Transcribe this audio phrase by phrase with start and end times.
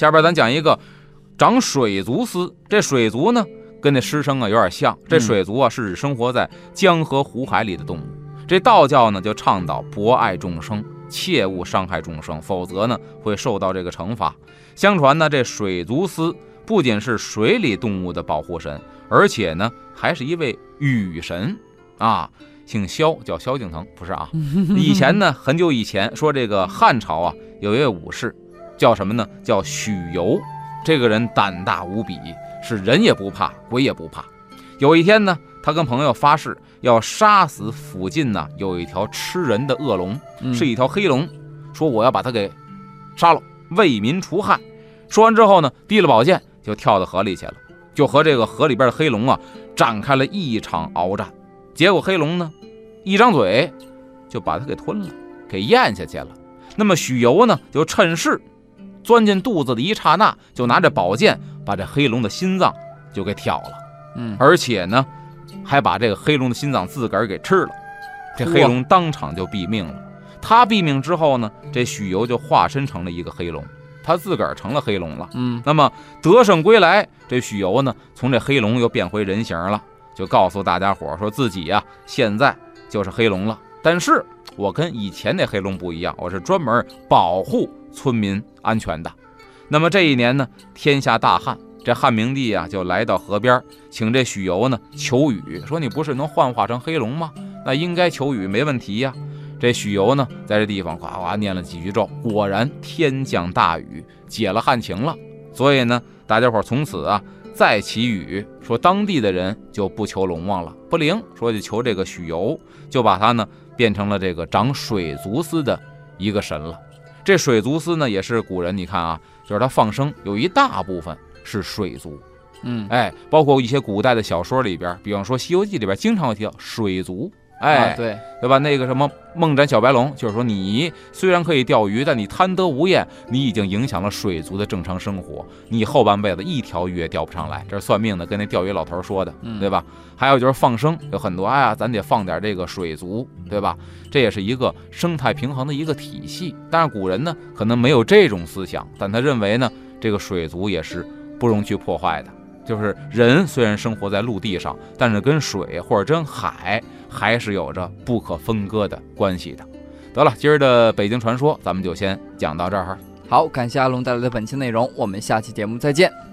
[0.00, 0.80] 下边咱讲一个
[1.36, 2.56] 长水族丝。
[2.70, 3.44] 这水族呢，
[3.82, 4.98] 跟那师生啊有点像。
[5.06, 8.04] 这水族啊，是指生活在江河湖海里的动物。
[8.48, 14.34] 这道教呢，就倡导博爱众生，切勿伤害众生，否则呢，会受到这个惩罚。
[14.74, 16.34] 相传呢，这水族丝
[16.64, 21.54] 不仅是水里动物的保护神，而且呢，还是一位雨神
[21.98, 22.30] 啊，
[22.64, 24.30] 姓萧，叫萧敬腾，不是啊。
[24.74, 28.34] 以前呢，很久以前说这个汉朝啊，有一位武士。
[28.80, 29.28] 叫什么呢？
[29.44, 30.40] 叫许由，
[30.82, 32.18] 这个人胆大无比，
[32.62, 34.24] 是人也不怕，鬼也不怕。
[34.78, 40.18] 有一天呢，他跟朋友发誓要杀死附近呢有一条吃人的恶龙，
[40.54, 41.28] 是一条黑龙，
[41.74, 42.50] 说我要把它给
[43.16, 44.58] 杀了，为民除害。
[45.10, 47.54] 说完之后呢，提了宝剑就跳到河里去了，
[47.94, 49.38] 就和这个河里边的黑龙啊
[49.76, 51.30] 展开了一场鏖战。
[51.74, 52.50] 结果黑龙呢，
[53.04, 53.70] 一张嘴
[54.26, 55.08] 就把他给吞了，
[55.46, 56.28] 给咽下去了。
[56.76, 58.40] 那么许由呢，就趁势。
[59.02, 62.74] 钻进肚子的一刹那，就拿着宝剑把这黑龙的心脏
[63.12, 63.72] 就给挑了，
[64.16, 65.04] 嗯，而且呢，
[65.64, 67.70] 还把这个黑龙的心脏自个儿给吃了，
[68.36, 69.94] 这黑龙当场就毙命了。
[70.42, 73.62] 他毙命之后呢，这许由就化身成了一个黑龙，
[74.02, 75.62] 他自个儿成了黑龙了，嗯。
[75.66, 79.82] 那么得胜归来，这许由呢，从这黑龙又变回人形了，
[80.14, 82.56] 就告诉大家伙说自己呀，现在
[82.88, 83.58] 就是黑龙了。
[83.82, 84.24] 但是
[84.56, 87.68] 我跟以前那黑龙不一样，我是专门保护。
[87.92, 89.10] 村民安全的。
[89.68, 97.32] 那么这一年呢，天下大旱，这汉明帝啊就来到河边，请这许由呢求雨，说你不是能幻化成黑龙吗？
[97.64, 99.14] 那应该求雨没问题呀。
[99.60, 105.14] 这许由呢在这地方夸夸念了几句咒，果然天降大雨，解了旱情了。
[105.52, 107.22] 所以呢，大家伙从此啊
[107.54, 112.58] 再祈雨，说当地的人就不求龙王了，不灵，说就求这个许由，
[112.88, 113.46] 就把他呢
[113.76, 115.78] 变成了这个长水族丝的
[116.16, 116.78] 一个神了。
[117.24, 122.18] 这水族丝呢，也是古人，你看啊，就是它放生有一大部分是水族，
[122.62, 127.30] 嗯，哎，包括一些古代的小说里边，比方说《西游记》里边经常会提到水族。
[127.60, 128.56] 哎，对，对吧？
[128.58, 137.62] 那个什么梦斩小白龙，就是说你虽然可以钓鱼，但你贪得无厌，你已经影响了水族的正常生活，你后半辈子一条鱼也钓不上来。
[137.68, 139.84] 这是算命的跟那钓鱼老头说的，对吧？
[140.16, 143.76] 还有就是放生，有很多，哎呀，咱得放点这个水族，对吧？
[144.10, 146.54] 这也是一个生态平衡的一个体系。
[146.70, 149.70] 但是古人呢，可能没有这种思想，但他认为呢，
[150.00, 151.06] 这个水族也是
[151.38, 152.30] 不容去破坏的。
[152.70, 159.66] 就是人虽然生活在陆地上，但是跟水或者跟海还是有着不可分割的关系的。
[160.14, 162.96] 得了，今儿的北京传说咱们就先讲到这儿。
[163.28, 166.29] 好，感谢阿龙带来的本期内容，我们下期节目再见。